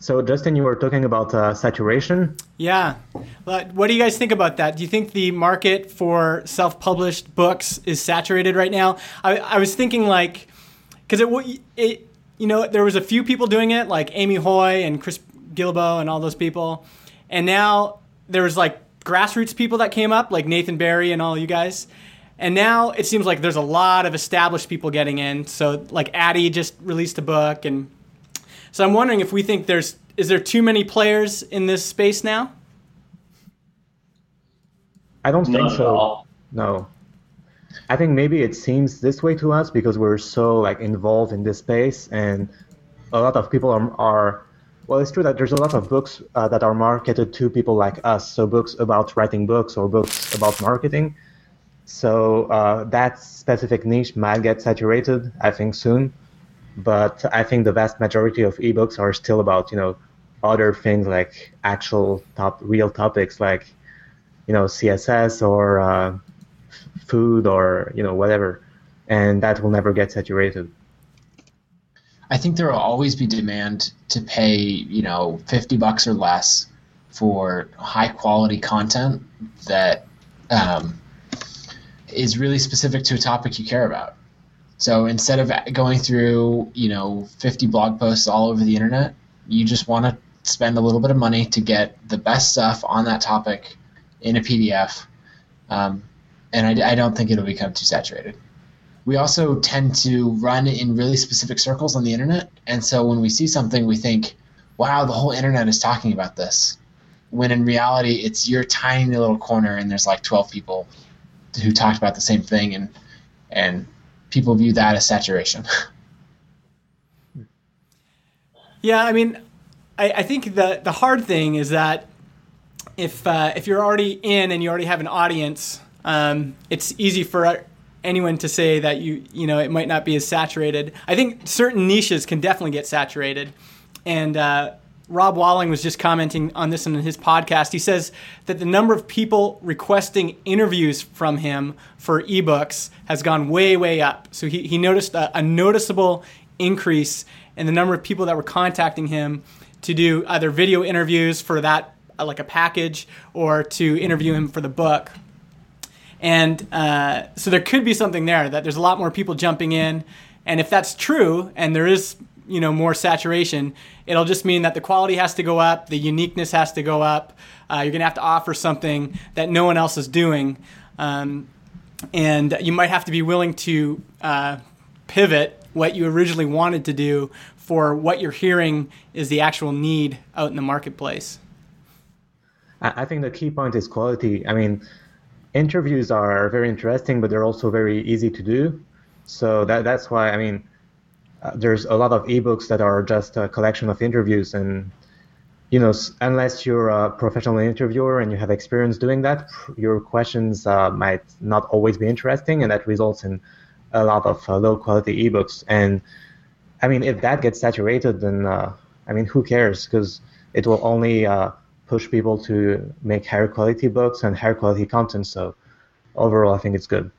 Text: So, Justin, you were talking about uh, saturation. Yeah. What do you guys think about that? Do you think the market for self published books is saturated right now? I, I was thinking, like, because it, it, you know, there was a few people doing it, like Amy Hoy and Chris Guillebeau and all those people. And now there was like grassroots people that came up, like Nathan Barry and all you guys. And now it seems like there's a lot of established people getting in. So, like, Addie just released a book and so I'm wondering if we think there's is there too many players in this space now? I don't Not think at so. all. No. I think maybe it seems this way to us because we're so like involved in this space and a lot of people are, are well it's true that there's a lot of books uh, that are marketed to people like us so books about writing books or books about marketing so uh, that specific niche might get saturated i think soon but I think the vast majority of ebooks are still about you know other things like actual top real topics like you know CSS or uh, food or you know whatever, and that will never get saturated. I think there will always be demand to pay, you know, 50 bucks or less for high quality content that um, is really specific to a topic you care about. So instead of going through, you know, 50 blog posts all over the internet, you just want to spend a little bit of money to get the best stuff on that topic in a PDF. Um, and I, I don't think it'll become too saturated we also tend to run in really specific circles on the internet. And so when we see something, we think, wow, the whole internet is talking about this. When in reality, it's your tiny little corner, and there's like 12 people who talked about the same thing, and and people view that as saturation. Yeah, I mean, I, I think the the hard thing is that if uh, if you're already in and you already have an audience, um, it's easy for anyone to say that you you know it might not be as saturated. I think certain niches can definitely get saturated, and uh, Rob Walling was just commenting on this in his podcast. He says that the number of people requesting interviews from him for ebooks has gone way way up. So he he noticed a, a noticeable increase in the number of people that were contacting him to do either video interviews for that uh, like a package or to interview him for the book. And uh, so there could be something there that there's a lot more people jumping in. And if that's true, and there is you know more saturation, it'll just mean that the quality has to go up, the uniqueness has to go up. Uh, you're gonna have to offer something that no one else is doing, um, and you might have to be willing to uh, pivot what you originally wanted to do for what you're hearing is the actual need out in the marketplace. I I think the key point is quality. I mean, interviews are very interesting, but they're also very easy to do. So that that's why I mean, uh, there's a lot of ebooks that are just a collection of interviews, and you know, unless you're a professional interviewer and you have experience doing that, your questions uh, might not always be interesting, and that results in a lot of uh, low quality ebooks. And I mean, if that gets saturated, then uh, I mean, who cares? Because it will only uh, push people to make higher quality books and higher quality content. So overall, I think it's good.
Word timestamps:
So, 0.00 0.22
Justin, 0.22 0.54
you 0.54 0.62
were 0.62 0.76
talking 0.76 1.04
about 1.04 1.34
uh, 1.34 1.54
saturation. 1.54 2.36
Yeah. 2.56 2.96
What 3.44 3.88
do 3.88 3.92
you 3.92 4.00
guys 4.00 4.16
think 4.16 4.30
about 4.30 4.56
that? 4.58 4.76
Do 4.76 4.82
you 4.82 4.88
think 4.88 5.12
the 5.12 5.32
market 5.32 5.90
for 5.90 6.42
self 6.44 6.78
published 6.78 7.34
books 7.34 7.80
is 7.84 8.00
saturated 8.00 8.54
right 8.54 8.70
now? 8.70 8.98
I, 9.24 9.38
I 9.38 9.58
was 9.58 9.74
thinking, 9.74 10.06
like, 10.06 10.46
because 11.06 11.20
it, 11.20 11.60
it, 11.76 12.08
you 12.38 12.46
know, 12.46 12.68
there 12.68 12.84
was 12.84 12.94
a 12.94 13.00
few 13.00 13.24
people 13.24 13.48
doing 13.48 13.72
it, 13.72 13.88
like 13.88 14.10
Amy 14.12 14.36
Hoy 14.36 14.84
and 14.84 15.02
Chris 15.02 15.18
Guillebeau 15.54 16.00
and 16.00 16.08
all 16.08 16.20
those 16.20 16.36
people. 16.36 16.86
And 17.28 17.44
now 17.44 17.98
there 18.28 18.44
was 18.44 18.56
like 18.56 18.78
grassroots 19.00 19.54
people 19.54 19.78
that 19.78 19.90
came 19.90 20.12
up, 20.12 20.30
like 20.30 20.46
Nathan 20.46 20.76
Barry 20.76 21.10
and 21.12 21.20
all 21.20 21.36
you 21.36 21.46
guys. 21.46 21.88
And 22.38 22.54
now 22.54 22.90
it 22.90 23.06
seems 23.06 23.26
like 23.26 23.40
there's 23.40 23.56
a 23.56 23.60
lot 23.60 24.06
of 24.06 24.14
established 24.14 24.68
people 24.68 24.90
getting 24.90 25.18
in. 25.18 25.46
So, 25.48 25.84
like, 25.90 26.10
Addie 26.14 26.50
just 26.50 26.74
released 26.80 27.18
a 27.18 27.22
book 27.22 27.64
and 27.64 27.90
so 28.72 28.84
I'm 28.84 28.92
wondering 28.92 29.20
if 29.20 29.32
we 29.32 29.42
think 29.42 29.66
there's 29.66 29.96
is 30.16 30.28
there 30.28 30.40
too 30.40 30.62
many 30.62 30.82
players 30.82 31.42
in 31.42 31.66
this 31.66 31.84
space 31.84 32.24
now? 32.24 32.52
I 35.24 35.30
don't 35.30 35.48
Not 35.48 35.58
think 35.58 35.70
at 35.72 35.76
so. 35.76 35.96
all. 35.96 36.26
No. 36.52 36.88
I 37.88 37.96
think 37.96 38.12
maybe 38.12 38.42
it 38.42 38.54
seems 38.54 39.00
this 39.00 39.22
way 39.22 39.34
to 39.36 39.52
us 39.52 39.70
because 39.70 39.98
we're 39.98 40.18
so 40.18 40.58
like 40.58 40.80
involved 40.80 41.32
in 41.32 41.44
this 41.44 41.58
space 41.58 42.08
and 42.08 42.48
a 43.12 43.20
lot 43.20 43.36
of 43.36 43.50
people 43.50 43.70
are, 43.70 43.92
are 43.98 44.46
well 44.86 44.98
it's 44.98 45.10
true 45.10 45.22
that 45.22 45.36
there's 45.36 45.52
a 45.52 45.56
lot 45.56 45.74
of 45.74 45.88
books 45.88 46.22
uh, 46.34 46.48
that 46.48 46.62
are 46.62 46.74
marketed 46.74 47.32
to 47.34 47.48
people 47.48 47.74
like 47.74 47.98
us 48.04 48.30
so 48.30 48.46
books 48.46 48.74
about 48.78 49.16
writing 49.16 49.46
books 49.46 49.76
or 49.76 49.88
books 49.88 50.34
about 50.34 50.60
marketing 50.60 51.14
so 51.84 52.44
uh, 52.46 52.84
that 52.84 53.18
specific 53.18 53.84
niche 53.86 54.16
might 54.16 54.42
get 54.42 54.60
saturated 54.60 55.32
i 55.40 55.50
think 55.50 55.74
soon 55.74 56.12
but 56.78 57.24
I 57.32 57.42
think 57.42 57.64
the 57.64 57.72
vast 57.72 57.98
majority 57.98 58.42
of 58.42 58.56
ebooks 58.58 58.98
are 58.98 59.12
still 59.12 59.40
about 59.40 59.70
you 59.72 59.76
know 59.76 59.96
other 60.42 60.72
things 60.72 61.06
like 61.06 61.52
actual 61.64 62.22
top 62.36 62.58
real 62.62 62.88
topics 62.88 63.40
like 63.40 63.66
you 64.46 64.54
know 64.54 64.64
CSS 64.64 65.46
or 65.46 65.80
uh, 65.80 66.16
food 67.06 67.46
or 67.46 67.92
you 67.94 68.02
know 68.02 68.14
whatever, 68.14 68.62
and 69.08 69.42
that 69.42 69.60
will 69.62 69.70
never 69.70 69.92
get 69.92 70.12
saturated. 70.12 70.70
I 72.30 72.36
think 72.36 72.56
there 72.56 72.68
will 72.68 72.78
always 72.78 73.16
be 73.16 73.26
demand 73.26 73.92
to 74.10 74.20
pay, 74.20 74.56
you 74.56 75.00
know, 75.00 75.40
50 75.46 75.78
bucks 75.78 76.06
or 76.06 76.12
less 76.12 76.66
for 77.08 77.70
high 77.78 78.08
quality 78.08 78.60
content 78.60 79.22
that 79.66 80.06
um, 80.50 81.00
is 82.12 82.36
really 82.36 82.58
specific 82.58 83.02
to 83.04 83.14
a 83.14 83.18
topic 83.18 83.58
you 83.58 83.64
care 83.64 83.86
about. 83.86 84.14
So 84.78 85.06
instead 85.06 85.38
of 85.38 85.52
going 85.72 85.98
through, 85.98 86.70
you 86.74 86.88
know, 86.88 87.28
50 87.38 87.66
blog 87.66 87.98
posts 87.98 88.26
all 88.26 88.48
over 88.50 88.64
the 88.64 88.74
internet, 88.74 89.14
you 89.46 89.64
just 89.64 89.88
want 89.88 90.04
to 90.04 90.16
spend 90.50 90.78
a 90.78 90.80
little 90.80 91.00
bit 91.00 91.10
of 91.10 91.16
money 91.16 91.44
to 91.46 91.60
get 91.60 91.98
the 92.08 92.18
best 92.18 92.52
stuff 92.52 92.82
on 92.84 93.04
that 93.04 93.20
topic 93.20 93.76
in 94.20 94.36
a 94.36 94.40
PDF. 94.40 95.06
Um, 95.68 96.02
and 96.52 96.66
I, 96.66 96.92
I 96.92 96.94
don't 96.94 97.16
think 97.16 97.30
it'll 97.30 97.44
become 97.44 97.72
too 97.72 97.84
saturated 97.84 98.36
we 99.08 99.16
also 99.16 99.58
tend 99.60 99.94
to 99.94 100.32
run 100.32 100.66
in 100.66 100.94
really 100.94 101.16
specific 101.16 101.58
circles 101.58 101.96
on 101.96 102.04
the 102.04 102.12
internet. 102.12 102.50
And 102.66 102.84
so 102.84 103.06
when 103.06 103.22
we 103.22 103.30
see 103.30 103.46
something, 103.46 103.86
we 103.86 103.96
think, 103.96 104.34
wow, 104.76 105.06
the 105.06 105.14
whole 105.14 105.30
internet 105.30 105.66
is 105.66 105.78
talking 105.78 106.12
about 106.12 106.36
this. 106.36 106.76
When 107.30 107.50
in 107.50 107.64
reality, 107.64 108.16
it's 108.16 108.46
your 108.46 108.64
tiny 108.64 109.16
little 109.16 109.38
corner, 109.38 109.76
and 109.76 109.90
there's 109.90 110.06
like 110.06 110.22
12 110.22 110.50
people 110.50 110.86
who 111.62 111.72
talked 111.72 111.96
about 111.96 112.16
the 112.16 112.20
same 112.20 112.42
thing, 112.42 112.74
and 112.74 112.90
and 113.50 113.86
people 114.30 114.54
view 114.54 114.72
that 114.74 114.96
as 114.96 115.06
saturation. 115.06 115.64
Yeah, 118.80 119.04
I 119.04 119.12
mean, 119.12 119.40
I, 119.98 120.10
I 120.10 120.22
think 120.22 120.54
the 120.54 120.80
the 120.82 120.92
hard 120.92 121.24
thing 121.24 121.56
is 121.56 121.70
that 121.70 122.06
if 122.96 123.26
uh, 123.26 123.52
if 123.56 123.66
you're 123.66 123.84
already 123.84 124.12
in 124.22 124.52
and 124.52 124.62
you 124.62 124.68
already 124.68 124.84
have 124.84 125.00
an 125.00 125.08
audience, 125.08 125.80
um, 126.04 126.54
it's 126.70 126.94
easy 126.98 127.24
for 127.24 127.64
anyone 128.04 128.38
to 128.38 128.48
say 128.48 128.78
that 128.80 129.00
you 129.00 129.24
you 129.32 129.46
know 129.46 129.58
it 129.58 129.70
might 129.70 129.88
not 129.88 130.04
be 130.04 130.14
as 130.16 130.26
saturated. 130.26 130.92
I 131.06 131.16
think 131.16 131.42
certain 131.44 131.86
niches 131.86 132.24
can 132.24 132.40
definitely 132.40 132.70
get 132.70 132.86
saturated, 132.86 133.52
and 134.06 134.36
uh, 134.36 134.74
Rob 135.08 135.36
Walling 135.36 135.70
was 135.70 135.82
just 135.82 135.98
commenting 135.98 136.52
on 136.54 136.68
this 136.68 136.86
in 136.86 136.94
his 136.94 137.16
podcast. 137.16 137.72
He 137.72 137.78
says 137.78 138.12
that 138.44 138.58
the 138.58 138.66
number 138.66 138.92
of 138.92 139.08
people 139.08 139.58
requesting 139.62 140.36
interviews 140.44 141.00
from 141.00 141.38
him 141.38 141.74
for 141.96 142.22
ebooks 142.24 142.90
has 143.06 143.22
gone 143.22 143.48
way 143.48 143.76
way 143.76 144.02
up. 144.02 144.28
So 144.32 144.48
he 144.48 144.66
he 144.66 144.76
noticed 144.76 145.14
a, 145.14 145.36
a 145.36 145.42
noticeable 145.42 146.24
increase 146.58 147.24
in 147.56 147.66
the 147.66 147.72
number 147.72 147.94
of 147.94 148.02
people 148.02 148.26
that 148.26 148.36
were 148.36 148.42
contacting 148.42 149.06
him 149.06 149.42
to 149.82 149.94
do 149.94 150.24
either 150.26 150.50
video 150.50 150.84
interviews 150.84 151.40
for 151.40 151.60
that 151.60 151.94
uh, 152.18 152.26
like 152.26 152.38
a 152.38 152.44
package 152.44 153.08
or 153.32 153.62
to 153.62 153.98
interview 153.98 154.34
him 154.34 154.48
for 154.48 154.60
the 154.60 154.68
book. 154.68 155.10
And 156.20 156.66
uh, 156.72 157.34
so 157.36 157.50
there 157.50 157.60
could 157.60 157.84
be 157.84 157.94
something 157.94 158.26
there 158.26 158.48
that 158.48 158.62
there's 158.62 158.76
a 158.76 158.80
lot 158.80 158.98
more 158.98 159.10
people 159.10 159.34
jumping 159.34 159.72
in. 159.72 160.04
And 160.44 160.60
if 160.60 160.68
that's 160.68 160.94
true, 160.94 161.52
and 161.56 161.76
there 161.76 161.86
is 161.86 162.16
you 162.48 162.60
know 162.60 162.72
more 162.72 162.94
saturation, 162.94 163.74
it'll 164.06 164.24
just 164.24 164.44
mean 164.44 164.62
that 164.62 164.74
the 164.74 164.80
quality 164.80 165.16
has 165.16 165.34
to 165.34 165.42
go 165.42 165.58
up, 165.58 165.88
the 165.88 165.98
uniqueness 165.98 166.50
has 166.52 166.72
to 166.72 166.82
go 166.82 167.02
up. 167.02 167.38
Uh, 167.70 167.82
you're 167.82 167.92
gonna 167.92 168.04
have 168.04 168.14
to 168.14 168.20
offer 168.20 168.54
something 168.54 169.18
that 169.34 169.48
no 169.48 169.64
one 169.64 169.76
else 169.76 169.96
is 169.96 170.08
doing, 170.08 170.58
um, 170.98 171.48
and 172.12 172.56
you 172.60 172.72
might 172.72 172.90
have 172.90 173.04
to 173.04 173.10
be 173.12 173.22
willing 173.22 173.54
to 173.54 174.02
uh, 174.22 174.58
pivot 175.06 175.62
what 175.74 175.94
you 175.94 176.06
originally 176.06 176.46
wanted 176.46 176.84
to 176.86 176.92
do 176.92 177.30
for 177.56 177.94
what 177.94 178.20
you're 178.20 178.30
hearing 178.30 178.90
is 179.12 179.28
the 179.28 179.40
actual 179.40 179.72
need 179.72 180.18
out 180.34 180.48
in 180.50 180.56
the 180.56 180.62
marketplace. 180.62 181.38
I 182.80 183.02
I 183.02 183.04
think 183.04 183.22
the 183.22 183.30
key 183.30 183.50
point 183.50 183.74
is 183.74 183.86
quality. 183.86 184.46
I 184.46 184.54
mean, 184.54 184.80
interviews 185.54 186.10
are 186.10 186.48
very 186.48 186.68
interesting, 186.68 187.20
but 187.20 187.30
they're 187.30 187.44
also 187.44 187.70
very 187.70 188.02
easy 188.02 188.30
to 188.30 188.42
do. 188.42 188.80
So 189.26 189.64
that 189.66 189.84
that's 189.84 190.10
why 190.10 190.30
I 190.30 190.36
mean, 190.36 190.64
uh, 191.42 191.52
there's 191.54 191.84
a 191.84 191.94
lot 191.94 192.12
of 192.12 192.24
ebooks 192.24 192.68
that 192.68 192.80
are 192.80 193.02
just 193.02 193.36
a 193.36 193.48
collection 193.48 193.88
of 193.88 194.02
interviews, 194.02 194.54
and 194.54 194.90
you 195.70 195.78
know, 195.78 195.92
unless 196.20 196.64
you're 196.64 196.88
a 196.88 197.10
professional 197.10 197.58
interviewer 197.58 198.20
and 198.20 198.32
you 198.32 198.38
have 198.38 198.50
experience 198.50 198.98
doing 198.98 199.22
that, 199.22 199.48
your 199.76 200.00
questions 200.00 200.66
uh, 200.66 200.90
might 200.90 201.22
not 201.40 201.66
always 201.66 201.98
be 201.98 202.06
interesting, 202.06 202.62
and 202.62 202.72
that 202.72 202.86
results 202.86 203.24
in 203.24 203.40
a 203.92 204.04
lot 204.04 204.26
of 204.26 204.48
uh, 204.48 204.56
low 204.56 204.76
quality 204.76 205.28
ebooks. 205.28 205.64
And 205.68 206.00
I 206.82 206.88
mean, 206.88 207.02
if 207.02 207.20
that 207.20 207.42
gets 207.42 207.60
saturated, 207.60 208.20
then 208.20 208.46
uh, 208.46 208.72
I 209.06 209.12
mean, 209.12 209.26
who 209.26 209.42
cares? 209.42 209.86
Because 209.86 210.20
it 210.54 210.66
will 210.66 210.80
only 210.82 211.26
uh, 211.26 211.50
push 211.86 212.10
people 212.10 212.38
to 212.44 212.94
make 213.02 213.26
higher 213.26 213.48
quality 213.48 213.88
books 213.88 214.22
and 214.22 214.36
higher 214.36 214.54
quality 214.54 214.86
content. 214.86 215.26
So 215.26 215.54
overall, 216.16 216.54
I 216.54 216.58
think 216.58 216.74
it's 216.74 216.86
good. 216.86 217.10